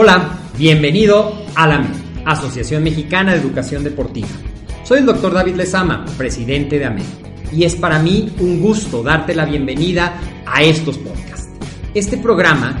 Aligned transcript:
Hola, 0.00 0.38
bienvenido 0.56 1.34
a 1.56 1.66
la 1.66 1.74
AMED, 1.74 1.90
Asociación 2.24 2.84
Mexicana 2.84 3.32
de 3.32 3.40
Educación 3.40 3.82
Deportiva. 3.82 4.28
Soy 4.84 5.00
el 5.00 5.06
doctor 5.06 5.34
David 5.34 5.56
Lezama, 5.56 6.04
presidente 6.16 6.78
de 6.78 6.84
AMED, 6.84 7.02
y 7.52 7.64
es 7.64 7.74
para 7.74 7.98
mí 7.98 8.32
un 8.38 8.60
gusto 8.60 9.02
darte 9.02 9.34
la 9.34 9.44
bienvenida 9.44 10.20
a 10.46 10.62
estos 10.62 10.98
podcasts. 10.98 11.48
Este 11.94 12.16
programa 12.16 12.80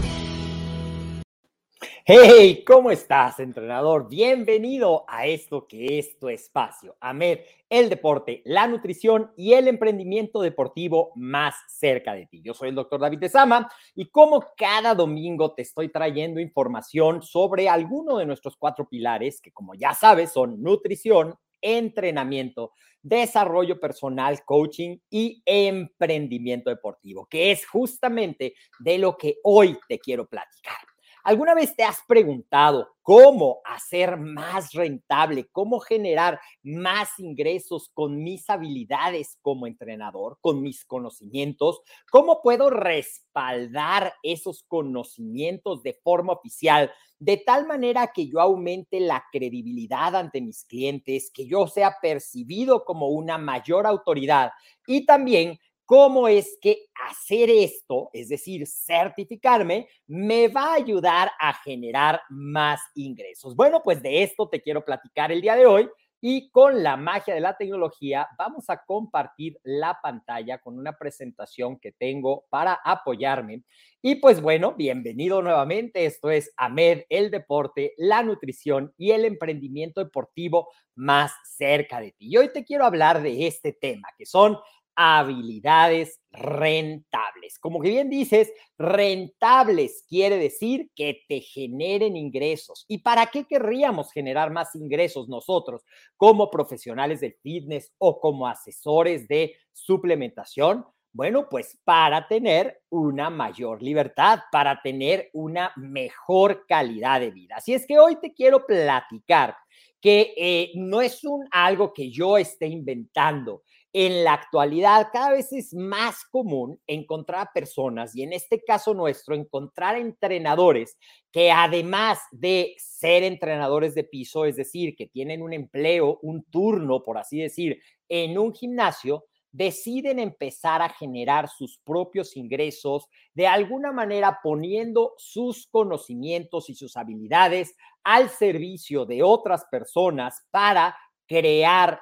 Hey, 2.13 2.65
¿cómo 2.67 2.91
estás, 2.91 3.39
entrenador? 3.39 4.09
Bienvenido 4.09 5.05
a 5.07 5.27
esto 5.27 5.65
que 5.65 5.97
es 5.97 6.19
tu 6.19 6.27
espacio, 6.27 6.97
AMED, 6.99 7.39
el 7.69 7.89
deporte, 7.89 8.41
la 8.43 8.67
nutrición 8.67 9.31
y 9.37 9.53
el 9.53 9.69
emprendimiento 9.69 10.41
deportivo 10.41 11.13
más 11.15 11.55
cerca 11.69 12.13
de 12.13 12.25
ti. 12.25 12.41
Yo 12.43 12.53
soy 12.53 12.67
el 12.67 12.75
doctor 12.75 12.99
David 12.99 13.19
de 13.19 13.29
Sama 13.29 13.71
y 13.95 14.09
como 14.09 14.43
cada 14.57 14.93
domingo 14.93 15.53
te 15.53 15.61
estoy 15.61 15.87
trayendo 15.87 16.41
información 16.41 17.21
sobre 17.23 17.69
alguno 17.69 18.17
de 18.17 18.25
nuestros 18.25 18.57
cuatro 18.57 18.89
pilares 18.89 19.39
que, 19.39 19.53
como 19.53 19.73
ya 19.73 19.93
sabes, 19.93 20.33
son 20.33 20.61
nutrición, 20.61 21.35
entrenamiento, 21.61 22.73
desarrollo 23.01 23.79
personal, 23.79 24.43
coaching 24.43 24.97
y 25.09 25.41
emprendimiento 25.45 26.71
deportivo, 26.71 27.25
que 27.29 27.51
es 27.51 27.65
justamente 27.65 28.53
de 28.79 28.97
lo 28.97 29.15
que 29.15 29.37
hoy 29.45 29.79
te 29.87 29.97
quiero 29.97 30.27
platicar. 30.27 30.90
¿Alguna 31.23 31.53
vez 31.53 31.75
te 31.75 31.83
has 31.83 31.99
preguntado 32.07 32.89
cómo 33.03 33.61
hacer 33.65 34.17
más 34.17 34.73
rentable, 34.73 35.47
cómo 35.51 35.79
generar 35.79 36.39
más 36.63 37.09
ingresos 37.19 37.89
con 37.93 38.23
mis 38.23 38.49
habilidades 38.49 39.37
como 39.41 39.67
entrenador, 39.67 40.37
con 40.41 40.61
mis 40.61 40.83
conocimientos? 40.85 41.81
¿Cómo 42.09 42.41
puedo 42.41 42.69
respaldar 42.69 44.13
esos 44.23 44.63
conocimientos 44.63 45.83
de 45.83 45.93
forma 46.03 46.33
oficial 46.33 46.91
de 47.19 47.37
tal 47.37 47.67
manera 47.67 48.11
que 48.13 48.27
yo 48.27 48.41
aumente 48.41 48.99
la 48.99 49.23
credibilidad 49.31 50.15
ante 50.15 50.41
mis 50.41 50.65
clientes, 50.65 51.29
que 51.31 51.45
yo 51.45 51.67
sea 51.67 51.97
percibido 52.01 52.83
como 52.83 53.09
una 53.09 53.37
mayor 53.37 53.85
autoridad 53.85 54.49
y 54.87 55.05
también 55.05 55.59
cómo 55.91 56.29
es 56.29 56.57
que 56.61 56.87
hacer 57.09 57.49
esto, 57.49 58.09
es 58.13 58.29
decir, 58.29 58.65
certificarme, 58.65 59.89
me 60.07 60.47
va 60.47 60.67
a 60.67 60.75
ayudar 60.75 61.29
a 61.37 61.53
generar 61.53 62.21
más 62.29 62.79
ingresos. 62.95 63.57
Bueno, 63.57 63.81
pues 63.83 64.01
de 64.01 64.23
esto 64.23 64.47
te 64.47 64.61
quiero 64.61 64.85
platicar 64.85 65.33
el 65.33 65.41
día 65.41 65.57
de 65.57 65.65
hoy. 65.65 65.89
Y 66.23 66.49
con 66.51 66.81
la 66.83 66.95
magia 66.95 67.33
de 67.33 67.41
la 67.41 67.57
tecnología 67.57 68.29
vamos 68.37 68.69
a 68.69 68.85
compartir 68.85 69.59
la 69.63 69.99
pantalla 70.01 70.59
con 70.59 70.77
una 70.77 70.95
presentación 70.95 71.77
que 71.79 71.91
tengo 71.91 72.45
para 72.49 72.79
apoyarme. 72.85 73.63
Y 74.01 74.15
pues 74.15 74.39
bueno, 74.39 74.75
bienvenido 74.75 75.41
nuevamente. 75.41 76.05
Esto 76.05 76.29
es 76.29 76.53
AMED, 76.55 77.01
el 77.09 77.31
deporte, 77.31 77.95
la 77.97 78.23
nutrición 78.23 78.93
y 78.97 79.11
el 79.11 79.25
emprendimiento 79.25 80.01
deportivo 80.01 80.69
más 80.95 81.33
cerca 81.43 81.99
de 81.99 82.11
ti. 82.11 82.27
Y 82.29 82.37
hoy 82.37 82.53
te 82.53 82.63
quiero 82.63 82.85
hablar 82.85 83.21
de 83.21 83.47
este 83.47 83.73
tema, 83.73 84.07
que 84.15 84.27
son 84.27 84.57
habilidades 84.95 86.19
rentables. 86.31 87.59
Como 87.59 87.81
que 87.81 87.89
bien 87.89 88.09
dices, 88.09 88.51
rentables 88.77 90.05
quiere 90.07 90.37
decir 90.37 90.89
que 90.95 91.21
te 91.27 91.41
generen 91.41 92.15
ingresos. 92.15 92.85
¿Y 92.87 92.99
para 92.99 93.27
qué 93.27 93.45
querríamos 93.45 94.11
generar 94.11 94.51
más 94.51 94.75
ingresos 94.75 95.27
nosotros 95.27 95.83
como 96.17 96.49
profesionales 96.49 97.21
del 97.21 97.35
fitness 97.41 97.91
o 97.97 98.19
como 98.19 98.47
asesores 98.47 99.27
de 99.27 99.55
suplementación? 99.73 100.85
Bueno, 101.13 101.49
pues 101.49 101.77
para 101.83 102.25
tener 102.27 102.81
una 102.89 103.29
mayor 103.29 103.83
libertad, 103.83 104.39
para 104.49 104.81
tener 104.81 105.29
una 105.33 105.73
mejor 105.75 106.65
calidad 106.65 107.19
de 107.19 107.31
vida. 107.31 107.55
Así 107.57 107.73
es 107.73 107.85
que 107.85 107.99
hoy 107.99 108.15
te 108.21 108.33
quiero 108.33 108.65
platicar 108.65 109.55
que 109.99 110.33
eh, 110.35 110.71
no 110.75 111.01
es 111.01 111.23
un 111.23 111.47
algo 111.51 111.93
que 111.93 112.09
yo 112.09 112.37
esté 112.37 112.67
inventando, 112.67 113.63
en 113.93 114.23
la 114.23 114.33
actualidad 114.33 115.09
cada 115.11 115.31
vez 115.31 115.51
es 115.51 115.73
más 115.73 116.23
común 116.31 116.79
encontrar 116.87 117.49
personas, 117.53 118.15
y 118.15 118.23
en 118.23 118.33
este 118.33 118.63
caso 118.63 118.93
nuestro, 118.93 119.35
encontrar 119.35 119.97
entrenadores 119.97 120.97
que 121.31 121.51
además 121.51 122.19
de 122.31 122.75
ser 122.77 123.23
entrenadores 123.23 123.93
de 123.95 124.03
piso, 124.03 124.45
es 124.45 124.55
decir, 124.55 124.95
que 124.95 125.07
tienen 125.07 125.41
un 125.41 125.53
empleo, 125.53 126.19
un 126.21 126.43
turno, 126.43 127.03
por 127.03 127.17
así 127.17 127.39
decir, 127.39 127.81
en 128.07 128.37
un 128.37 128.53
gimnasio, 128.53 129.25
deciden 129.51 130.19
empezar 130.19 130.81
a 130.81 130.89
generar 130.89 131.49
sus 131.49 131.77
propios 131.79 132.37
ingresos, 132.37 133.07
de 133.33 133.47
alguna 133.47 133.91
manera 133.91 134.39
poniendo 134.41 135.13
sus 135.17 135.67
conocimientos 135.67 136.69
y 136.69 136.75
sus 136.75 136.95
habilidades 136.95 137.75
al 138.03 138.29
servicio 138.29 139.05
de 139.05 139.23
otras 139.23 139.65
personas 139.69 140.45
para 140.51 140.95
crear 141.27 141.99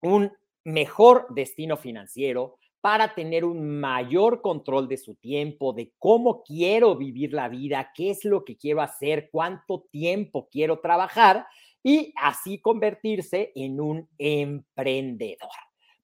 un 0.00 0.30
mejor 0.64 1.26
destino 1.30 1.76
financiero, 1.76 2.56
para 2.80 3.14
tener 3.14 3.46
un 3.46 3.80
mayor 3.80 4.42
control 4.42 4.88
de 4.88 4.98
su 4.98 5.14
tiempo, 5.14 5.72
de 5.72 5.94
cómo 5.98 6.42
quiero 6.42 6.94
vivir 6.96 7.32
la 7.32 7.48
vida, 7.48 7.92
qué 7.94 8.10
es 8.10 8.26
lo 8.26 8.44
que 8.44 8.58
quiero 8.58 8.82
hacer, 8.82 9.30
cuánto 9.32 9.86
tiempo 9.90 10.48
quiero 10.50 10.80
trabajar 10.80 11.46
y 11.82 12.12
así 12.16 12.60
convertirse 12.60 13.52
en 13.54 13.80
un 13.80 14.08
emprendedor. 14.18 15.48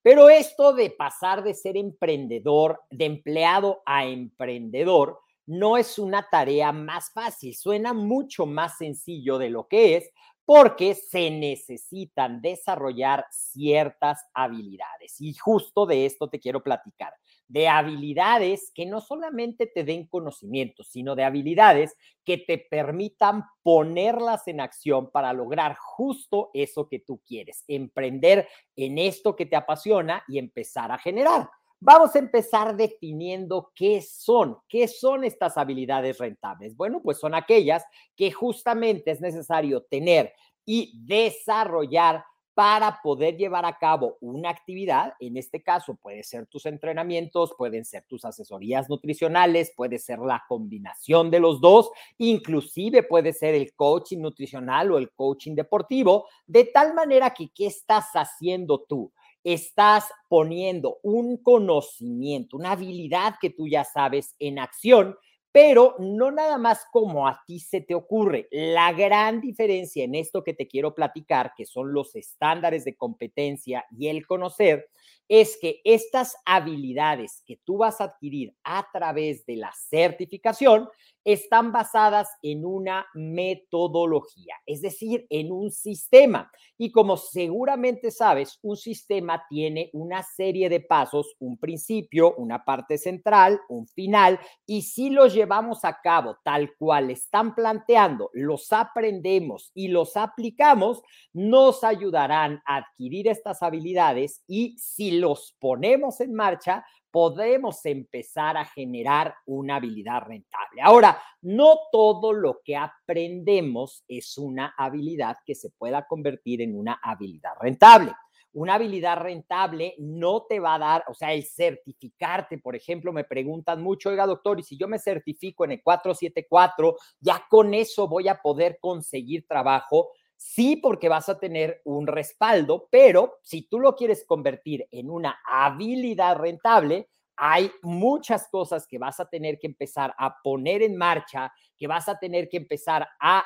Pero 0.01 0.31
esto 0.31 0.73
de 0.73 0.91
pasar 0.91 1.45
de 1.45 1.53
ser 1.53 1.77
emprendedor, 1.77 2.81
de 2.91 3.05
empleado 3.05 3.83
a 3.85 4.07
emprendedor, 4.07 5.19
no 5.45 5.77
es 5.77 5.99
una 5.99 6.29
tarea 6.31 6.73
más 6.73 7.13
fácil, 7.13 7.55
suena 7.55 7.93
mucho 7.93 8.47
más 8.47 8.79
sencillo 8.79 9.37
de 9.37 9.51
lo 9.51 9.69
que 9.69 9.97
es, 9.97 10.11
porque 10.53 10.97
se 10.97 11.31
necesitan 11.31 12.43
desarrollar 12.43 13.25
ciertas 13.31 14.27
habilidades. 14.35 15.21
Y 15.21 15.33
justo 15.35 15.87
de 15.87 16.07
esto 16.07 16.29
te 16.29 16.41
quiero 16.41 16.61
platicar, 16.65 17.15
de 17.47 17.69
habilidades 17.69 18.73
que 18.75 18.85
no 18.85 19.01
solamente 19.01 19.69
te 19.69 19.85
den 19.85 20.09
conocimientos, 20.09 20.89
sino 20.89 21.15
de 21.15 21.23
habilidades 21.23 21.97
que 22.25 22.37
te 22.37 22.59
permitan 22.59 23.45
ponerlas 23.63 24.49
en 24.49 24.61
acción 24.61 25.13
para 25.13 25.33
lograr 25.33 25.77
justo 25.77 26.51
eso 26.53 26.89
que 26.89 26.99
tú 26.99 27.23
quieres, 27.25 27.63
emprender 27.69 28.49
en 28.75 28.99
esto 28.99 29.37
que 29.37 29.47
te 29.47 29.55
apasiona 29.55 30.25
y 30.27 30.39
empezar 30.39 30.91
a 30.91 30.99
generar. 30.99 31.49
Vamos 31.83 32.15
a 32.15 32.19
empezar 32.19 32.77
definiendo 32.77 33.73
qué 33.75 34.03
son, 34.03 34.59
qué 34.69 34.87
son 34.87 35.25
estas 35.25 35.57
habilidades 35.57 36.19
rentables. 36.19 36.77
Bueno, 36.77 37.01
pues 37.03 37.19
son 37.19 37.35
aquellas 37.35 37.85
que 38.15 38.31
justamente 38.31 39.11
es 39.11 39.23
necesario 39.23 39.83
tener 39.85 40.35
y 40.67 40.93
desarrollar 41.07 42.23
para 42.53 43.01
poder 43.03 43.39
llevar 43.39 43.65
a 43.65 43.79
cabo 43.79 44.19
una 44.21 44.51
actividad. 44.51 45.15
En 45.21 45.39
este 45.39 45.63
caso 45.63 45.95
puede 45.95 46.23
ser 46.23 46.47
tus 46.47 46.67
entrenamientos, 46.67 47.55
pueden 47.57 47.87
ser 47.87 48.05
tus 48.07 48.27
asesorías 48.27 48.91
nutricionales, 48.91 49.73
puede 49.75 49.99
ser 49.99 50.19
la 50.19 50.45
combinación 50.47 51.31
de 51.31 51.41
los 51.41 51.63
dos, 51.63 51.91
inclusive 52.19 53.05
puede 53.05 53.33
ser 53.33 53.55
el 53.55 53.73
coaching 53.75 54.19
nutricional 54.19 54.93
o 54.93 54.99
el 54.99 55.11
coaching 55.13 55.55
deportivo, 55.55 56.29
de 56.47 56.65
tal 56.65 56.93
manera 56.93 57.31
que 57.31 57.49
¿qué 57.49 57.69
estás 57.69 58.11
haciendo 58.13 58.81
tú? 58.81 59.11
Estás 59.45 60.05
poniendo 60.29 60.99
un 61.03 61.37
conocimiento, 61.37 62.57
una 62.57 62.73
habilidad 62.73 63.37
que 63.41 63.51
tú 63.51 63.69
ya 63.69 63.85
sabes 63.85 64.35
en 64.39 64.59
acción 64.59 65.17
pero 65.53 65.97
no 65.99 66.31
nada 66.31 66.59
más 66.59 66.87
como 66.93 67.27
a 67.27 67.43
ti 67.47 67.59
se 67.59 67.81
te 67.81 67.95
ocurre. 67.95 68.49
La 68.53 68.93
gran 68.93 69.41
diferencia 69.41 70.05
en 70.05 70.15
esto 70.15 70.45
que 70.45 70.55
te 70.55 70.69
quiero 70.69 70.95
platicar, 70.95 71.53
que 71.57 71.67
son 71.67 71.93
los 71.93 72.15
estándares 72.15 72.85
de 72.85 72.97
competencia 72.97 73.85
y 73.91 74.09
el 74.09 74.27
conocer, 74.27 74.89
es 75.29 75.59
que 75.61 75.81
estas 75.85 76.37
habilidades 76.45 77.43
que 77.47 77.61
tú 77.65 77.79
vas 77.79 78.01
a 78.01 78.05
adquirir 78.05 78.55
a 78.63 78.87
través 78.93 79.45
de 79.47 79.57
la 79.57 79.73
certificación 79.73 80.89
están 81.25 81.73
basadas 81.73 82.29
en 82.43 82.65
una 82.65 83.07
metodología, 83.15 84.55
es 84.67 84.81
decir, 84.81 85.27
en 85.31 85.53
un 85.53 85.71
sistema. 85.71 86.51
Y 86.79 86.91
como 86.93 87.17
seguramente 87.17 88.11
sabes, 88.11 88.59
un 88.63 88.77
sistema 88.77 89.45
tiene 89.49 89.91
una 89.93 90.23
serie 90.23 90.69
de 90.69 90.81
pasos, 90.81 91.37
un 91.39 91.59
principio, 91.59 92.35
una 92.37 92.65
parte 92.65 92.97
central, 92.97 93.61
un 93.69 93.87
final, 93.87 94.41
y 94.67 94.83
si 94.83 95.11
los 95.11 95.35
llevamos 95.35 95.85
a 95.85 96.01
cabo 96.03 96.39
tal 96.43 96.75
cual 96.79 97.11
están 97.11 97.55
planteando, 97.55 98.31
los 98.33 98.73
aprendemos 98.73 99.71
y 99.75 99.89
los 99.89 100.17
aplicamos, 100.17 101.03
nos 101.33 101.85
ayudarán 101.85 102.63
a 102.67 102.77
adquirir 102.79 103.29
estas 103.29 103.63
habilidades 103.63 104.43
y 104.47 104.77
si 104.79 105.13
los 105.13 105.57
ponemos 105.59 106.21
en 106.21 106.35
marcha, 106.35 106.85
podemos 107.11 107.85
empezar 107.87 108.57
a 108.57 108.65
generar 108.65 109.35
una 109.47 109.77
habilidad 109.77 110.23
rentable. 110.23 110.83
Ahora, 110.83 111.21
no 111.43 111.79
todo 111.91 112.33
lo 112.33 112.61
que 112.65 112.77
aprendemos 112.77 114.05
es 114.09 114.39
una 114.39 114.75
habilidad 114.77 115.37
que 115.45 115.55
se 115.55 115.71
pueda 115.71 116.07
convertir 116.07 116.63
en 116.63 116.79
una 116.79 117.01
habilidad 117.03 117.53
rentable. 117.61 118.13
Una 118.53 118.75
habilidad 118.75 119.17
rentable 119.19 119.95
no 119.99 120.43
te 120.49 120.59
va 120.59 120.75
a 120.75 120.79
dar, 120.79 121.05
o 121.07 121.15
sea, 121.15 121.33
el 121.33 121.45
certificarte, 121.45 122.59
por 122.59 122.75
ejemplo, 122.75 123.13
me 123.13 123.23
preguntan 123.23 123.81
mucho, 123.81 124.09
oiga, 124.09 124.27
doctor, 124.27 124.59
y 124.59 124.65
si 124.65 124.77
yo 124.77 124.89
me 124.89 124.99
certifico 124.99 125.65
en 125.65 125.73
el 125.73 125.83
474, 125.83 126.97
ya 127.21 127.47
con 127.49 127.75
eso 127.75 128.09
voy 128.09 128.27
a 128.27 128.43
poder 128.43 128.79
conseguir 128.81 129.47
trabajo. 129.47 130.11
Sí, 130.43 130.77
porque 130.77 131.11
vas 131.11 131.29
a 131.29 131.39
tener 131.39 131.83
un 131.85 132.07
respaldo, 132.07 132.89
pero 132.91 133.35
si 133.43 133.69
tú 133.69 133.79
lo 133.79 133.95
quieres 133.95 134.25
convertir 134.27 134.87
en 134.91 135.11
una 135.11 135.39
habilidad 135.45 136.37
rentable, 136.39 137.11
hay 137.37 137.71
muchas 137.83 138.49
cosas 138.49 138.87
que 138.87 138.99
vas 138.99 139.21
a 139.21 139.27
tener 139.29 139.59
que 139.59 139.67
empezar 139.67 140.15
a 140.19 140.41
poner 140.43 140.81
en 140.83 140.97
marcha, 140.97 141.53
que 141.77 141.87
vas 141.87 142.09
a 142.09 142.19
tener 142.19 142.49
que 142.49 142.57
empezar 142.57 143.07
a 143.21 143.45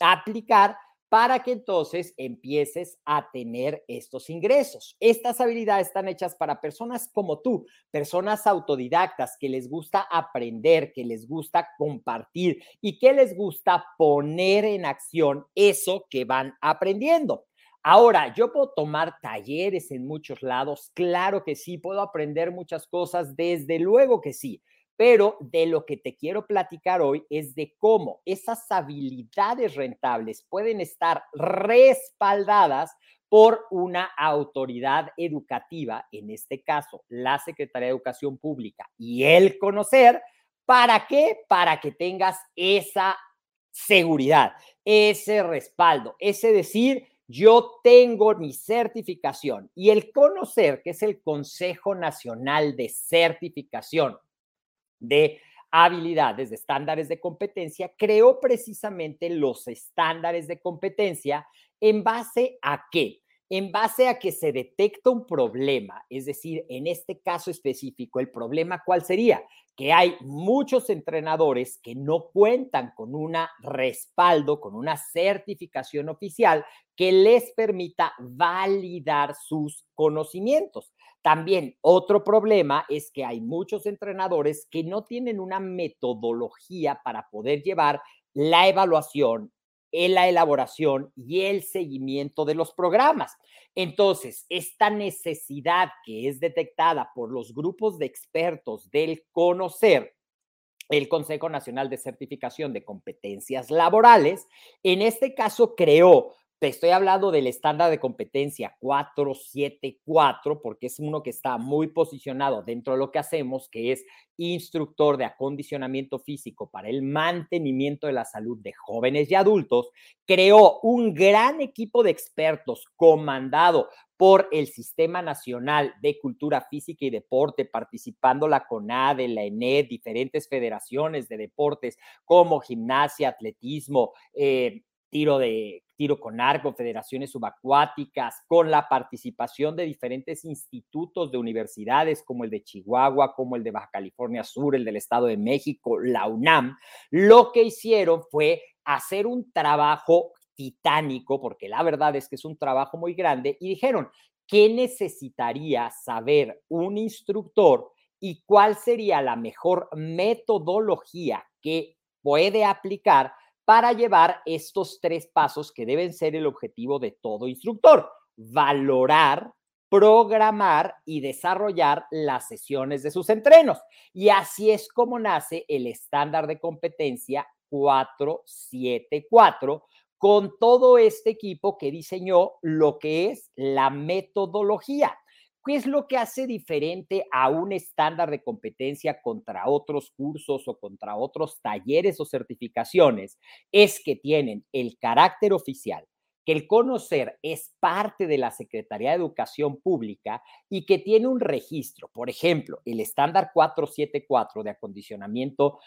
aplicar 0.00 0.76
para 1.08 1.42
que 1.42 1.52
entonces 1.52 2.14
empieces 2.16 2.98
a 3.04 3.30
tener 3.30 3.84
estos 3.88 4.28
ingresos. 4.28 4.96
Estas 5.00 5.40
habilidades 5.40 5.88
están 5.88 6.08
hechas 6.08 6.34
para 6.34 6.60
personas 6.60 7.08
como 7.12 7.40
tú, 7.40 7.66
personas 7.90 8.46
autodidactas 8.46 9.36
que 9.38 9.48
les 9.48 9.68
gusta 9.68 10.06
aprender, 10.10 10.92
que 10.92 11.04
les 11.04 11.28
gusta 11.28 11.68
compartir 11.78 12.62
y 12.80 12.98
que 12.98 13.12
les 13.12 13.36
gusta 13.36 13.84
poner 13.96 14.64
en 14.64 14.84
acción 14.84 15.46
eso 15.54 16.06
que 16.10 16.24
van 16.24 16.54
aprendiendo. 16.60 17.46
Ahora, 17.88 18.34
yo 18.34 18.52
puedo 18.52 18.72
tomar 18.74 19.20
talleres 19.22 19.92
en 19.92 20.08
muchos 20.08 20.42
lados, 20.42 20.90
claro 20.92 21.44
que 21.44 21.54
sí, 21.54 21.78
puedo 21.78 22.00
aprender 22.00 22.50
muchas 22.50 22.88
cosas, 22.88 23.36
desde 23.36 23.78
luego 23.78 24.20
que 24.20 24.32
sí, 24.32 24.60
pero 24.96 25.36
de 25.40 25.66
lo 25.66 25.84
que 25.84 25.96
te 25.96 26.16
quiero 26.16 26.46
platicar 26.46 27.02
hoy 27.02 27.24
es 27.28 27.54
de 27.54 27.74
cómo 27.78 28.22
esas 28.24 28.70
habilidades 28.70 29.74
rentables 29.74 30.44
pueden 30.48 30.80
estar 30.80 31.22
respaldadas 31.34 32.96
por 33.28 33.66
una 33.70 34.04
autoridad 34.16 35.08
educativa, 35.16 36.06
en 36.12 36.30
este 36.30 36.62
caso 36.62 37.04
la 37.08 37.38
Secretaría 37.38 37.86
de 37.86 37.92
Educación 37.92 38.38
Pública 38.38 38.88
y 38.96 39.24
el 39.24 39.58
conocer, 39.58 40.22
¿para 40.64 41.06
qué? 41.06 41.40
Para 41.48 41.80
que 41.80 41.92
tengas 41.92 42.38
esa 42.54 43.16
seguridad, 43.70 44.52
ese 44.84 45.42
respaldo, 45.42 46.16
ese 46.18 46.52
decir, 46.52 47.06
yo 47.28 47.80
tengo 47.82 48.34
mi 48.36 48.52
certificación 48.52 49.70
y 49.74 49.90
el 49.90 50.12
conocer, 50.12 50.80
que 50.82 50.90
es 50.90 51.02
el 51.02 51.20
Consejo 51.20 51.94
Nacional 51.94 52.76
de 52.76 52.88
Certificación, 52.88 54.16
de 54.98 55.40
habilidades, 55.70 56.50
de 56.50 56.56
estándares 56.56 57.08
de 57.08 57.20
competencia, 57.20 57.92
creó 57.98 58.40
precisamente 58.40 59.28
los 59.30 59.68
estándares 59.68 60.46
de 60.46 60.58
competencia 60.60 61.46
en 61.80 62.02
base 62.02 62.58
a 62.62 62.84
qué? 62.90 63.20
En 63.48 63.70
base 63.70 64.08
a 64.08 64.18
que 64.18 64.32
se 64.32 64.52
detecta 64.52 65.10
un 65.10 65.26
problema, 65.26 66.04
es 66.10 66.24
decir, 66.24 66.64
en 66.68 66.86
este 66.86 67.20
caso 67.20 67.50
específico, 67.50 68.18
el 68.18 68.30
problema 68.30 68.82
cuál 68.84 69.04
sería? 69.04 69.44
Que 69.76 69.92
hay 69.92 70.16
muchos 70.20 70.88
entrenadores 70.90 71.78
que 71.82 71.94
no 71.94 72.30
cuentan 72.32 72.92
con 72.96 73.14
un 73.14 73.36
respaldo, 73.60 74.60
con 74.60 74.74
una 74.74 74.96
certificación 74.96 76.08
oficial 76.08 76.64
que 76.96 77.12
les 77.12 77.52
permita 77.52 78.14
validar 78.18 79.34
sus 79.34 79.86
conocimientos. 79.94 80.92
También 81.26 81.76
otro 81.80 82.22
problema 82.22 82.86
es 82.88 83.10
que 83.10 83.24
hay 83.24 83.40
muchos 83.40 83.86
entrenadores 83.86 84.68
que 84.70 84.84
no 84.84 85.02
tienen 85.02 85.40
una 85.40 85.58
metodología 85.58 87.00
para 87.04 87.28
poder 87.30 87.64
llevar 87.64 88.00
la 88.32 88.68
evaluación, 88.68 89.52
la 89.90 90.28
elaboración 90.28 91.10
y 91.16 91.40
el 91.40 91.64
seguimiento 91.64 92.44
de 92.44 92.54
los 92.54 92.72
programas. 92.72 93.36
Entonces, 93.74 94.46
esta 94.48 94.88
necesidad 94.88 95.88
que 96.04 96.28
es 96.28 96.38
detectada 96.38 97.10
por 97.12 97.32
los 97.32 97.52
grupos 97.52 97.98
de 97.98 98.06
expertos 98.06 98.88
del 98.92 99.24
conocer, 99.32 100.14
el 100.90 101.08
Consejo 101.08 101.48
Nacional 101.48 101.90
de 101.90 101.98
Certificación 101.98 102.72
de 102.72 102.84
Competencias 102.84 103.72
Laborales, 103.72 104.46
en 104.84 105.02
este 105.02 105.34
caso 105.34 105.74
creó 105.74 106.35
te 106.58 106.68
estoy 106.68 106.88
hablando 106.90 107.30
del 107.30 107.46
estándar 107.46 107.90
de 107.90 108.00
competencia 108.00 108.74
474, 108.80 110.62
porque 110.62 110.86
es 110.86 110.98
uno 110.98 111.22
que 111.22 111.28
está 111.28 111.58
muy 111.58 111.88
posicionado 111.88 112.62
dentro 112.62 112.94
de 112.94 112.98
lo 112.98 113.10
que 113.10 113.18
hacemos, 113.18 113.68
que 113.68 113.92
es 113.92 114.06
instructor 114.38 115.18
de 115.18 115.26
acondicionamiento 115.26 116.18
físico 116.18 116.70
para 116.70 116.88
el 116.88 117.02
mantenimiento 117.02 118.06
de 118.06 118.14
la 118.14 118.24
salud 118.24 118.58
de 118.62 118.72
jóvenes 118.72 119.30
y 119.30 119.34
adultos. 119.34 119.90
Creó 120.24 120.80
un 120.80 121.12
gran 121.12 121.60
equipo 121.60 122.02
de 122.02 122.10
expertos 122.10 122.86
comandado 122.96 123.90
por 124.16 124.48
el 124.50 124.66
Sistema 124.66 125.20
Nacional 125.20 125.94
de 126.00 126.18
Cultura 126.18 126.62
Física 126.62 127.04
y 127.04 127.10
Deporte, 127.10 127.66
participando 127.66 128.48
la 128.48 128.66
CONADE, 128.66 129.28
la 129.28 129.44
ENED, 129.44 129.88
diferentes 129.88 130.48
federaciones 130.48 131.28
de 131.28 131.36
deportes 131.36 131.98
como 132.24 132.60
gimnasia, 132.60 133.28
atletismo, 133.28 134.14
eh, 134.32 134.84
tiro 135.10 135.38
de 135.38 135.82
tiro 135.96 136.20
con 136.20 136.40
arco, 136.40 136.74
federaciones 136.74 137.30
subacuáticas, 137.30 138.44
con 138.46 138.70
la 138.70 138.88
participación 138.88 139.74
de 139.76 139.84
diferentes 139.84 140.44
institutos 140.44 141.32
de 141.32 141.38
universidades 141.38 142.22
como 142.22 142.44
el 142.44 142.50
de 142.50 142.62
Chihuahua, 142.62 143.34
como 143.34 143.56
el 143.56 143.64
de 143.64 143.70
Baja 143.70 143.90
California 143.92 144.44
Sur, 144.44 144.76
el 144.76 144.84
del 144.84 144.96
Estado 144.96 145.26
de 145.26 145.36
México, 145.36 145.98
la 145.98 146.26
UNAM, 146.26 146.76
lo 147.10 147.52
que 147.52 147.62
hicieron 147.62 148.22
fue 148.30 148.62
hacer 148.84 149.26
un 149.26 149.50
trabajo 149.52 150.32
titánico, 150.54 151.40
porque 151.40 151.68
la 151.68 151.82
verdad 151.82 152.14
es 152.16 152.28
que 152.28 152.36
es 152.36 152.44
un 152.44 152.56
trabajo 152.56 152.96
muy 152.96 153.14
grande, 153.14 153.56
y 153.60 153.68
dijeron, 153.68 154.08
¿qué 154.46 154.68
necesitaría 154.72 155.90
saber 155.90 156.62
un 156.68 156.98
instructor 156.98 157.92
y 158.20 158.42
cuál 158.46 158.76
sería 158.76 159.20
la 159.22 159.36
mejor 159.36 159.88
metodología 159.94 161.44
que 161.60 161.96
puede 162.22 162.64
aplicar 162.64 163.32
para 163.66 163.92
llevar 163.92 164.40
estos 164.46 164.98
tres 165.02 165.26
pasos 165.26 165.70
que 165.72 165.84
deben 165.84 166.14
ser 166.14 166.34
el 166.36 166.46
objetivo 166.46 167.00
de 167.00 167.10
todo 167.10 167.48
instructor. 167.48 168.08
Valorar, 168.36 169.52
programar 169.90 170.94
y 171.04 171.20
desarrollar 171.20 172.06
las 172.12 172.46
sesiones 172.48 173.02
de 173.02 173.10
sus 173.10 173.28
entrenos. 173.28 173.78
Y 174.12 174.28
así 174.28 174.70
es 174.70 174.88
como 174.88 175.18
nace 175.18 175.64
el 175.68 175.88
estándar 175.88 176.46
de 176.46 176.60
competencia 176.60 177.44
474 177.68 179.84
con 180.16 180.56
todo 180.60 180.96
este 180.96 181.30
equipo 181.30 181.76
que 181.76 181.90
diseñó 181.90 182.52
lo 182.62 183.00
que 183.00 183.30
es 183.30 183.50
la 183.56 183.90
metodología. 183.90 185.18
¿Qué 185.66 185.74
es 185.74 185.84
lo 185.84 186.06
que 186.06 186.16
hace 186.16 186.46
diferente 186.46 187.26
a 187.32 187.48
un 187.48 187.72
estándar 187.72 188.30
de 188.30 188.40
competencia 188.40 189.20
contra 189.20 189.68
otros 189.68 190.12
cursos 190.16 190.68
o 190.68 190.78
contra 190.78 191.16
otros 191.16 191.60
talleres 191.60 192.20
o 192.20 192.24
certificaciones? 192.24 193.36
Es 193.72 194.00
que 194.04 194.14
tienen 194.14 194.64
el 194.72 194.96
carácter 195.00 195.52
oficial, 195.52 196.06
que 196.46 196.52
el 196.52 196.68
conocer 196.68 197.38
es 197.42 197.74
parte 197.80 198.28
de 198.28 198.38
la 198.38 198.52
Secretaría 198.52 199.10
de 199.10 199.16
Educación 199.16 199.80
Pública 199.82 200.42
y 200.70 200.86
que 200.86 200.98
tiene 200.98 201.26
un 201.26 201.40
registro. 201.40 202.08
Por 202.14 202.30
ejemplo, 202.30 202.80
el 202.84 203.00
estándar 203.00 203.50
474 203.52 204.62
de 204.62 204.70
acondicionamiento 204.70 205.80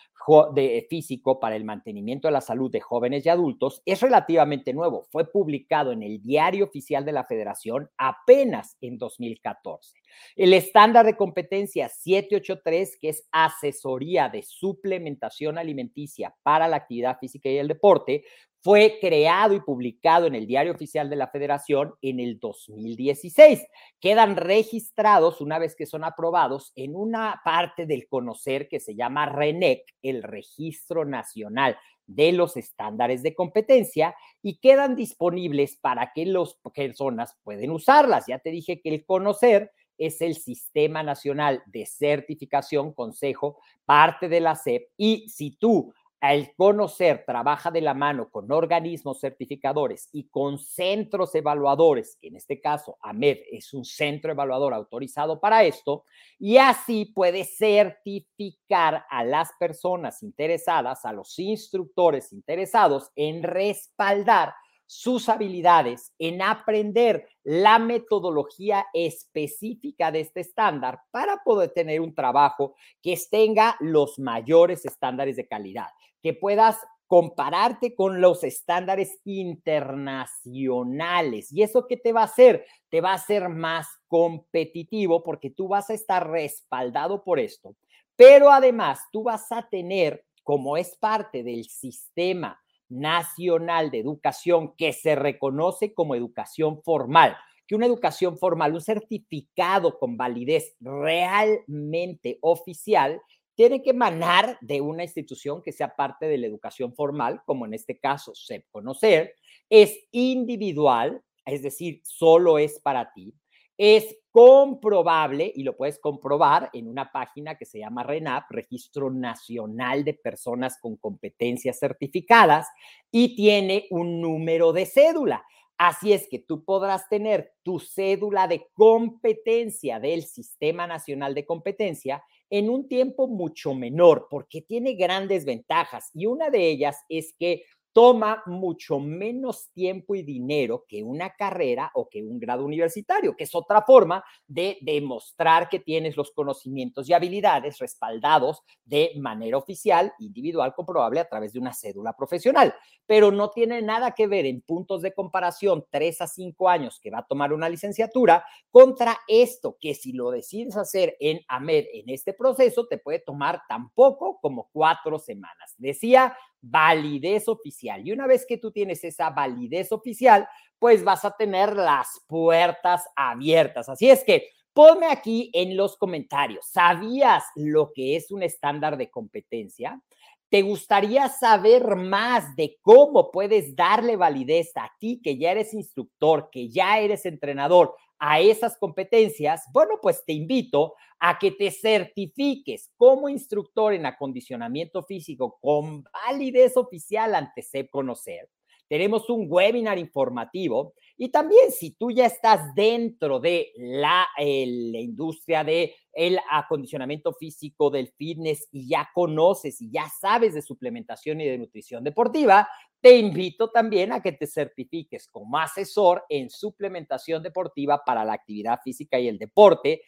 físico 0.89 1.39
para 1.39 1.55
el 1.55 1.63
mantenimiento 1.63 2.27
de 2.27 2.33
la 2.33 2.41
salud 2.41 2.69
de 2.69 2.81
jóvenes 2.81 3.25
y 3.25 3.29
adultos 3.29 3.81
es 3.85 4.01
relativamente 4.01 4.73
nuevo. 4.73 5.07
Fue 5.11 5.31
publicado 5.31 5.93
en 5.93 6.03
el 6.03 6.21
Diario 6.21 6.65
Oficial 6.65 7.05
de 7.05 7.13
la 7.13 7.23
Federación 7.23 7.89
apenas 7.97 8.77
en 8.81 8.97
2014. 8.97 9.97
El 10.35 10.53
estándar 10.53 11.05
de 11.05 11.15
competencia 11.15 11.87
783, 11.87 12.97
que 12.99 13.09
es 13.09 13.27
asesoría 13.31 14.27
de 14.27 14.43
suplementación 14.43 15.57
alimenticia 15.57 16.35
para 16.43 16.67
la 16.67 16.77
actividad 16.77 17.17
física 17.19 17.49
y 17.49 17.57
el 17.57 17.67
deporte, 17.67 18.23
fue 18.61 18.97
creado 18.99 19.53
y 19.53 19.61
publicado 19.61 20.27
en 20.27 20.35
el 20.35 20.45
Diario 20.45 20.73
Oficial 20.73 21.09
de 21.09 21.15
la 21.15 21.29
Federación 21.29 21.93
en 22.01 22.19
el 22.19 22.39
2016. 22.39 23.65
Quedan 23.99 24.35
registrados 24.35 25.39
una 25.39 25.59
vez 25.59 25.75
que 25.75 25.85
son 25.85 26.03
aprobados 26.03 26.73
en 26.75 26.95
una 26.95 27.41
parte 27.45 27.85
del 27.85 28.07
conocer 28.07 28.67
que 28.67 28.79
se 28.79 28.95
llama 28.95 29.27
RENEC, 29.27 29.83
el 30.01 30.23
Registro 30.23 31.05
Nacional 31.05 31.77
de 32.05 32.31
los 32.31 32.57
Estándares 32.57 33.23
de 33.23 33.33
Competencia, 33.35 34.15
y 34.41 34.59
quedan 34.59 34.95
disponibles 34.95 35.77
para 35.77 36.11
que 36.13 36.25
las 36.25 36.55
personas 36.73 37.37
pueden 37.43 37.71
usarlas. 37.71 38.25
Ya 38.27 38.39
te 38.39 38.49
dije 38.49 38.81
que 38.81 38.89
el 38.89 39.05
conocer 39.05 39.71
es 39.97 40.21
el 40.21 40.35
Sistema 40.35 41.03
Nacional 41.03 41.61
de 41.67 41.85
Certificación 41.85 42.93
Consejo, 42.93 43.59
parte 43.85 44.27
de 44.27 44.39
la 44.39 44.55
SEP, 44.55 44.89
y 44.97 45.29
si 45.29 45.51
tú 45.51 45.93
al 46.21 46.53
conocer, 46.55 47.23
trabaja 47.25 47.71
de 47.71 47.81
la 47.81 47.93
mano 47.93 48.29
con 48.29 48.51
organismos 48.51 49.21
certificadores 49.21 50.09
y 50.11 50.27
con 50.27 50.59
centros 50.59 51.33
evaluadores, 51.35 52.17
que 52.21 52.27
en 52.27 52.35
este 52.35 52.59
caso 52.59 52.97
AMED 53.01 53.38
es 53.51 53.73
un 53.73 53.85
centro 53.85 54.31
evaluador 54.31 54.73
autorizado 54.73 55.39
para 55.39 55.63
esto, 55.63 56.03
y 56.38 56.57
así 56.57 57.05
puede 57.05 57.45
certificar 57.45 59.05
a 59.09 59.23
las 59.23 59.51
personas 59.59 60.21
interesadas, 60.23 61.05
a 61.05 61.13
los 61.13 61.38
instructores 61.39 62.33
interesados 62.33 63.11
en 63.15 63.43
respaldar 63.43 64.53
sus 64.91 65.29
habilidades 65.29 66.15
en 66.17 66.41
aprender 66.41 67.29
la 67.43 67.77
metodología 67.77 68.88
específica 68.91 70.12
de 70.12 70.22
este 70.22 70.39
estándar 70.39 71.01
para 71.12 71.43
poder 71.43 71.69
tener 71.69 72.01
un 72.01 72.15
trabajo 72.15 72.74
que 73.00 73.15
tenga 73.29 73.77
los 73.81 74.17
mayores 74.17 74.86
estándares 74.86 75.36
de 75.36 75.48
calidad 75.48 75.89
que 76.24 76.34
puedas 76.34 76.79
compararte 77.05 77.93
con 77.93 78.19
los 78.19 78.43
estándares 78.43 79.19
internacionales. 79.25 81.51
¿Y 81.51 81.62
eso 81.62 81.86
qué 81.88 81.98
te 81.98 82.12
va 82.12 82.22
a 82.22 82.25
hacer? 82.25 82.65
Te 82.89 83.00
va 83.00 83.12
a 83.12 83.15
hacer 83.15 83.48
más 83.48 83.88
competitivo 84.08 85.22
porque 85.22 85.51
tú 85.51 85.67
vas 85.67 85.91
a 85.91 85.93
estar 85.93 86.27
respaldado 86.27 87.24
por 87.24 87.39
esto. 87.39 87.75
Pero 88.15 88.51
además, 88.51 89.01
tú 89.12 89.22
vas 89.22 89.51
a 89.51 89.69
tener, 89.69 90.25
como 90.41 90.77
es 90.77 90.98
parte 90.98 91.43
del 91.43 91.65
sistema 91.65 92.60
nacional 92.89 93.91
de 93.91 94.00
educación 94.00 94.74
que 94.75 94.93
se 94.93 95.15
reconoce 95.15 95.93
como 95.93 96.15
educación 96.15 96.81
formal, 96.84 97.38
que 97.67 97.75
una 97.75 97.86
educación 97.86 98.38
formal, 98.38 98.74
un 98.74 98.81
certificado 98.81 100.00
con 100.00 100.17
validez 100.17 100.75
realmente 100.79 102.39
oficial, 102.41 103.22
tiene 103.55 103.81
que 103.81 103.89
emanar 103.91 104.58
de 104.62 104.81
una 104.81 105.03
institución 105.03 105.62
que 105.62 105.72
sea 105.72 105.96
parte 105.96 106.27
de 106.27 106.38
la 106.38 106.48
educación 106.48 106.96
formal, 106.96 107.41
como 107.46 107.65
en 107.65 107.74
este 107.74 108.00
caso 108.00 108.34
SEP 108.34 108.65
Conocer, 108.72 109.36
es 109.69 110.00
individual, 110.12 111.22
es 111.46 111.62
decir, 111.62 112.01
solo 112.03 112.58
es 112.58 112.79
para 112.79 113.13
ti, 113.13 113.34
es 113.79 114.17
comprobable 114.29 115.51
y 115.55 115.63
lo 115.63 115.77
puedes 115.77 116.00
comprobar 116.00 116.69
en 116.74 116.89
una 116.89 117.13
página 117.13 117.57
que 117.57 117.63
se 117.65 117.79
llama 117.79 118.03
RENAP, 118.03 118.51
Registro 118.51 119.09
Nacional 119.09 120.03
de 120.03 120.15
Personas 120.15 120.77
con 120.81 120.98
Competencias 120.98 121.79
Certificadas, 121.79 122.67
y 123.09 123.38
tiene 123.38 123.88
un 123.89 124.19
número 124.19 124.74
de 124.74 124.86
cédula. 124.86 125.45
Así 125.77 126.12
es 126.12 126.27
que 126.29 126.39
tú 126.39 126.65
podrás 126.65 127.07
tener 127.07 127.53
tu 127.63 127.79
cédula 127.79 128.50
de 128.50 128.67
competencia 128.74 130.01
del 130.01 130.24
Sistema 130.24 130.86
Nacional 130.86 131.33
de 131.33 131.45
Competencia 131.45 132.21
en 132.50 132.69
un 132.69 132.89
tiempo 132.89 133.29
mucho 133.29 133.74
menor, 133.74 134.27
porque 134.29 134.62
tiene 134.62 134.95
grandes 134.95 135.45
ventajas 135.45 136.12
y 136.13 136.25
una 136.25 136.50
de 136.50 136.67
ellas 136.67 136.98
es 137.07 137.33
que 137.39 137.63
toma 138.00 138.41
mucho 138.46 138.98
menos 138.98 139.72
tiempo 139.74 140.15
y 140.15 140.24
dinero 140.24 140.86
que 140.88 141.03
una 141.03 141.32
carrera 141.32 141.91
o 141.96 142.08
que 142.08 142.24
un 142.24 142.39
grado 142.39 142.63
universitario, 142.63 143.36
que 143.36 143.44
es 143.44 143.53
otra 143.53 143.82
forma 143.82 144.24
de 144.48 144.77
demostrar 144.79 145.68
que 145.68 145.79
tienes 145.79 146.15
los 146.15 146.32
conocimientos 146.32 147.10
y 147.10 147.13
habilidades 147.13 147.77
respaldados 147.77 148.62
de 148.86 149.12
manera 149.18 149.58
oficial, 149.58 150.13
individual, 150.20 150.74
comprobable 150.74 151.20
a 151.20 151.27
través 151.27 151.51
de 151.51 151.60
una 151.60 151.74
cédula 151.74 152.13
profesional. 152.15 152.74
Pero 153.06 153.32
no 153.32 153.50
tiene 153.50 153.82
nada 153.82 154.12
que 154.12 154.27
ver 154.27 154.46
en 154.46 154.62
puntos 154.62 155.01
de 155.01 155.13
comparación, 155.13 155.86
tres 155.91 156.22
a 156.22 156.27
cinco 156.27 156.70
años 156.70 157.01
que 157.03 157.12
va 157.12 157.18
a 157.18 157.27
tomar 157.27 157.51
una 157.51 157.68
licenciatura, 157.68 158.46
contra 158.72 159.18
esto, 159.27 159.75
que 159.77 159.94
si 159.94 160.13
lo 160.13 160.32
decides 160.32 160.77
hacer 160.77 161.18
en 161.20 161.41
AMED 161.50 161.88
en 161.96 162.10
este 162.12 162.32
proceso, 162.32 162.88
te 162.88 162.98
puede 162.98 163.20
tomar 163.20 163.63
tan 163.68 163.89
poco 163.89 164.39
como 164.39 164.70
cuatro 164.72 165.20
semanas. 165.20 165.75
Decía 165.77 166.34
validez 166.61 167.47
oficial. 167.47 168.05
Y 168.05 168.11
una 168.11 168.27
vez 168.27 168.45
que 168.47 168.57
tú 168.57 168.71
tienes 168.71 169.03
esa 169.03 169.29
validez 169.29 169.91
oficial, 169.91 170.47
pues 170.77 171.03
vas 171.03 171.25
a 171.25 171.31
tener 171.31 171.75
las 171.75 172.21
puertas 172.27 173.05
abiertas. 173.15 173.89
Así 173.89 174.09
es 174.09 174.23
que 174.23 174.49
ponme 174.73 175.07
aquí 175.07 175.51
en 175.53 175.75
los 175.75 175.97
comentarios, 175.97 176.65
¿sabías 176.71 177.43
lo 177.55 177.91
que 177.93 178.15
es 178.15 178.31
un 178.31 178.43
estándar 178.43 178.97
de 178.97 179.09
competencia? 179.09 180.01
¿Te 180.49 180.63
gustaría 180.63 181.29
saber 181.29 181.95
más 181.95 182.55
de 182.55 182.77
cómo 182.81 183.29
puedes 183.29 183.75
darle 183.75 184.15
validez 184.15 184.71
a 184.75 184.91
ti 184.99 185.21
que 185.23 185.37
ya 185.37 185.51
eres 185.51 185.73
instructor, 185.73 186.49
que 186.51 186.69
ya 186.69 186.99
eres 186.99 187.25
entrenador, 187.25 187.95
a 188.19 188.39
esas 188.41 188.77
competencias, 188.77 189.63
bueno, 189.73 189.95
pues 190.01 190.23
te 190.25 190.33
invito 190.33 190.95
a 191.19 191.39
que 191.39 191.51
te 191.51 191.71
certifiques 191.71 192.91
como 192.97 193.29
instructor 193.29 193.93
en 193.93 194.05
acondicionamiento 194.05 195.03
físico 195.03 195.57
con 195.61 196.03
validez 196.03 196.77
oficial 196.77 197.35
ante 197.35 197.61
SEP 197.61 197.89
Conocer. 197.89 198.49
Tenemos 198.89 199.29
un 199.29 199.46
webinar 199.48 200.00
informativo 200.00 200.96
y 201.15 201.29
también 201.29 201.72
si 201.72 201.91
tú 201.91 202.10
ya 202.10 202.25
estás 202.25 202.74
dentro 202.74 203.39
de 203.39 203.72
la, 203.77 204.27
la 204.36 205.00
industria 205.00 205.63
de 205.63 205.93
el 206.12 206.39
acondicionamiento 206.50 207.34
físico, 207.34 207.91
del 207.91 208.12
fitness 208.17 208.67
y 208.72 208.89
ya 208.89 209.08
conoces 209.13 209.79
y 209.79 209.91
ya 209.91 210.08
sabes 210.19 210.55
de 210.55 210.63
suplementación 210.63 211.39
y 211.39 211.46
de 211.46 211.60
nutrición 211.60 212.03
deportiva, 212.03 212.67
te 213.00 213.15
invito 213.17 213.69
también 213.69 214.12
a 214.12 214.22
que 214.22 214.31
te 214.31 214.48
certifiques 214.48 215.27
como 215.27 215.60
asesor 215.60 216.25
en 216.27 216.50
suplementación 216.50 217.43
deportiva 217.43 218.03
para 218.03 218.25
la 218.25 218.34
actividad 218.34 218.79
física 218.84 219.19
y 219.19 219.27
el 219.27 219.38
deporte. 219.38 220.01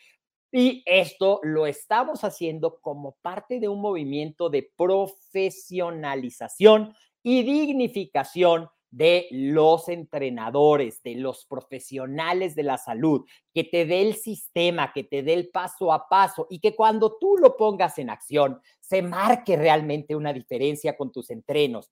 Y 0.51 0.81
esto 0.85 1.39
lo 1.43 1.67
estamos 1.67 2.23
haciendo 2.25 2.79
como 2.81 3.15
parte 3.21 3.61
de 3.61 3.69
un 3.69 3.79
movimiento 3.79 4.49
de 4.49 4.69
profesionalización 4.75 6.93
y 7.23 7.43
dignificación 7.43 8.69
de 8.89 9.27
los 9.31 9.87
entrenadores, 9.87 11.01
de 11.01 11.15
los 11.15 11.45
profesionales 11.45 12.55
de 12.55 12.63
la 12.63 12.77
salud, 12.77 13.25
que 13.53 13.63
te 13.63 13.85
dé 13.85 14.01
el 14.01 14.15
sistema, 14.15 14.91
que 14.93 15.05
te 15.05 15.23
dé 15.23 15.33
el 15.33 15.49
paso 15.49 15.93
a 15.93 16.09
paso 16.09 16.47
y 16.49 16.59
que 16.59 16.75
cuando 16.75 17.17
tú 17.17 17.37
lo 17.37 17.55
pongas 17.55 17.97
en 17.99 18.09
acción, 18.09 18.59
se 18.81 19.01
marque 19.01 19.55
realmente 19.55 20.15
una 20.15 20.33
diferencia 20.33 20.97
con 20.97 21.11
tus 21.11 21.29
entrenos 21.29 21.91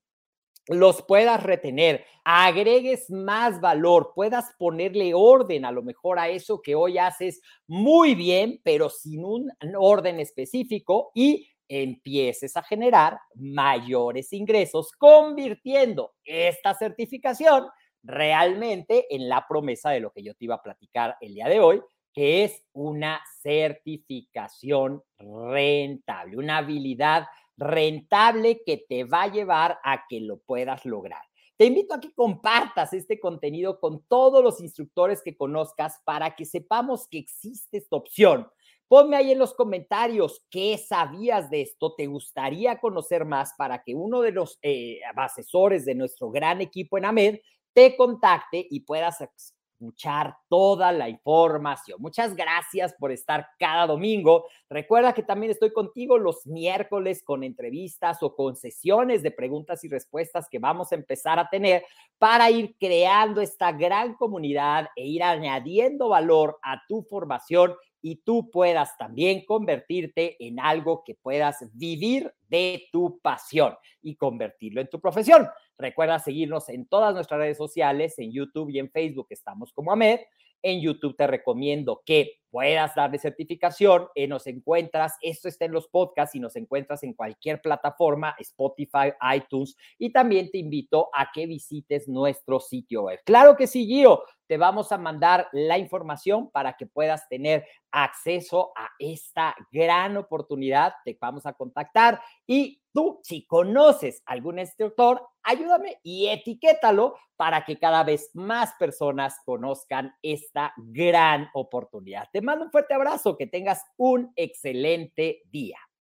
los 0.69 1.01
puedas 1.01 1.41
retener, 1.41 2.05
agregues 2.23 3.09
más 3.09 3.59
valor, 3.59 4.11
puedas 4.13 4.53
ponerle 4.57 5.13
orden 5.15 5.65
a 5.65 5.71
lo 5.71 5.81
mejor 5.81 6.19
a 6.19 6.29
eso 6.29 6.61
que 6.61 6.75
hoy 6.75 6.97
haces 6.99 7.41
muy 7.67 8.13
bien, 8.13 8.61
pero 8.63 8.89
sin 8.89 9.25
un 9.25 9.51
orden 9.77 10.19
específico 10.19 11.11
y 11.15 11.47
empieces 11.69 12.57
a 12.57 12.63
generar 12.63 13.19
mayores 13.35 14.33
ingresos, 14.33 14.91
convirtiendo 14.91 16.15
esta 16.25 16.73
certificación 16.73 17.67
realmente 18.03 19.05
en 19.13 19.29
la 19.29 19.45
promesa 19.47 19.91
de 19.91 20.01
lo 20.01 20.11
que 20.11 20.23
yo 20.23 20.33
te 20.33 20.45
iba 20.45 20.55
a 20.55 20.63
platicar 20.63 21.15
el 21.21 21.35
día 21.35 21.47
de 21.47 21.59
hoy, 21.59 21.81
que 22.13 22.43
es 22.43 22.63
una 22.73 23.21
certificación 23.41 25.03
rentable, 25.17 26.37
una 26.37 26.57
habilidad 26.57 27.27
rentable 27.55 28.63
que 28.65 28.83
te 28.89 29.03
va 29.03 29.23
a 29.23 29.31
llevar 29.31 29.79
a 29.83 30.05
que 30.09 30.21
lo 30.21 30.39
puedas 30.39 30.85
lograr. 30.85 31.21
Te 31.57 31.65
invito 31.65 31.93
a 31.93 31.99
que 31.99 32.13
compartas 32.13 32.93
este 32.93 33.19
contenido 33.19 33.81
con 33.81 34.01
todos 34.03 34.41
los 34.41 34.61
instructores 34.61 35.21
que 35.21 35.35
conozcas 35.35 36.01
para 36.05 36.33
que 36.33 36.45
sepamos 36.45 37.05
que 37.09 37.17
existe 37.17 37.77
esta 37.77 37.97
opción. 37.97 38.47
Ponme 38.89 39.15
ahí 39.15 39.31
en 39.31 39.37
los 39.37 39.53
comentarios 39.53 40.43
qué 40.49 40.75
sabías 40.79 41.51
de 41.51 41.61
esto, 41.61 41.93
te 41.93 42.07
gustaría 42.07 42.79
conocer 42.79 43.23
más 43.23 43.53
para 43.55 43.83
que 43.83 43.93
uno 43.93 44.21
de 44.21 44.31
los 44.31 44.57
eh, 44.63 44.99
asesores 45.15 45.85
de 45.85 45.93
nuestro 45.93 46.31
gran 46.31 46.59
equipo 46.59 46.97
en 46.97 47.05
AMED 47.05 47.35
te 47.71 47.95
contacte 47.95 48.65
y 48.67 48.79
puedas 48.79 49.21
escuchar 49.21 50.35
toda 50.49 50.91
la 50.91 51.07
información. 51.07 52.01
Muchas 52.01 52.35
gracias 52.35 52.95
por 52.99 53.11
estar 53.11 53.47
cada 53.59 53.85
domingo. 53.85 54.45
Recuerda 54.67 55.13
que 55.13 55.21
también 55.21 55.51
estoy 55.51 55.71
contigo 55.71 56.17
los 56.17 56.47
miércoles 56.47 57.21
con 57.23 57.43
entrevistas 57.43 58.23
o 58.23 58.35
con 58.35 58.55
sesiones 58.55 59.21
de 59.21 59.29
preguntas 59.29 59.83
y 59.83 59.87
respuestas 59.87 60.47
que 60.49 60.57
vamos 60.57 60.91
a 60.91 60.95
empezar 60.95 61.37
a 61.37 61.47
tener 61.47 61.83
para 62.17 62.49
ir 62.49 62.75
creando 62.79 63.39
esta 63.39 63.71
gran 63.71 64.15
comunidad 64.15 64.87
e 64.95 65.05
ir 65.05 65.21
añadiendo 65.21 66.09
valor 66.09 66.57
a 66.63 66.81
tu 66.87 67.03
formación 67.03 67.75
y 68.01 68.17
tú 68.17 68.49
puedas 68.49 68.97
también 68.97 69.45
convertirte 69.45 70.35
en 70.39 70.59
algo 70.59 71.03
que 71.05 71.15
puedas 71.15 71.57
vivir 71.73 72.33
de 72.47 72.87
tu 72.91 73.19
pasión 73.19 73.75
y 74.01 74.15
convertirlo 74.15 74.81
en 74.81 74.89
tu 74.89 74.99
profesión. 74.99 75.47
Recuerda 75.77 76.19
seguirnos 76.19 76.69
en 76.69 76.87
todas 76.87 77.13
nuestras 77.13 77.39
redes 77.39 77.57
sociales, 77.57 78.17
en 78.19 78.31
YouTube 78.31 78.69
y 78.69 78.79
en 78.79 78.89
Facebook 78.89 79.27
estamos 79.29 79.73
como 79.73 79.91
AMED. 79.91 80.19
En 80.61 80.81
YouTube 80.81 81.15
te 81.15 81.27
recomiendo 81.27 82.01
que 82.05 82.38
puedas 82.49 82.95
darle 82.95 83.19
certificación. 83.19 84.07
Eh, 84.15 84.27
nos 84.27 84.47
encuentras, 84.47 85.15
esto 85.21 85.47
está 85.47 85.65
en 85.65 85.71
los 85.71 85.87
podcasts 85.87 86.35
y 86.35 86.39
nos 86.39 86.55
encuentras 86.55 87.03
en 87.03 87.13
cualquier 87.13 87.61
plataforma, 87.61 88.35
Spotify, 88.39 89.13
iTunes. 89.35 89.75
Y 89.97 90.11
también 90.11 90.51
te 90.51 90.57
invito 90.57 91.09
a 91.13 91.31
que 91.33 91.45
visites 91.45 92.07
nuestro 92.07 92.59
sitio 92.59 93.03
web. 93.03 93.19
Claro 93.25 93.55
que 93.55 93.67
sí, 93.67 93.85
Gio, 93.85 94.23
te 94.49 94.57
vamos 94.57 94.91
a 94.91 94.97
mandar 94.97 95.47
la 95.51 95.77
información 95.77 96.49
para 96.49 96.73
que 96.73 96.87
puedas 96.87 97.29
tener 97.29 97.67
acceso 97.91 98.71
a 98.75 98.89
esta 98.97 99.55
gran 99.71 100.17
oportunidad. 100.17 100.93
Te 101.05 101.15
vamos 101.21 101.45
a 101.45 101.53
contactar 101.53 102.19
y 102.47 102.81
tú, 102.91 103.19
si 103.21 103.45
conoces 103.45 104.23
algún 104.25 104.57
instructor, 104.57 105.21
ayúdame 105.43 105.99
y 106.01 106.29
etiquétalo 106.29 107.15
para 107.35 107.63
que 107.63 107.77
cada 107.77 108.03
vez 108.03 108.31
más 108.33 108.73
personas 108.79 109.37
conozcan 109.45 110.15
esta 110.23 110.73
gran 110.77 111.49
oportunidad. 111.53 112.27
Te 112.39 112.45
mando 112.45 112.63
un 112.63 112.71
fuerte 112.71 112.93
abrazo, 112.93 113.35
que 113.35 113.47
tengas 113.47 113.83
un 113.97 114.31
excelente 114.37 115.41
día. 115.51 115.77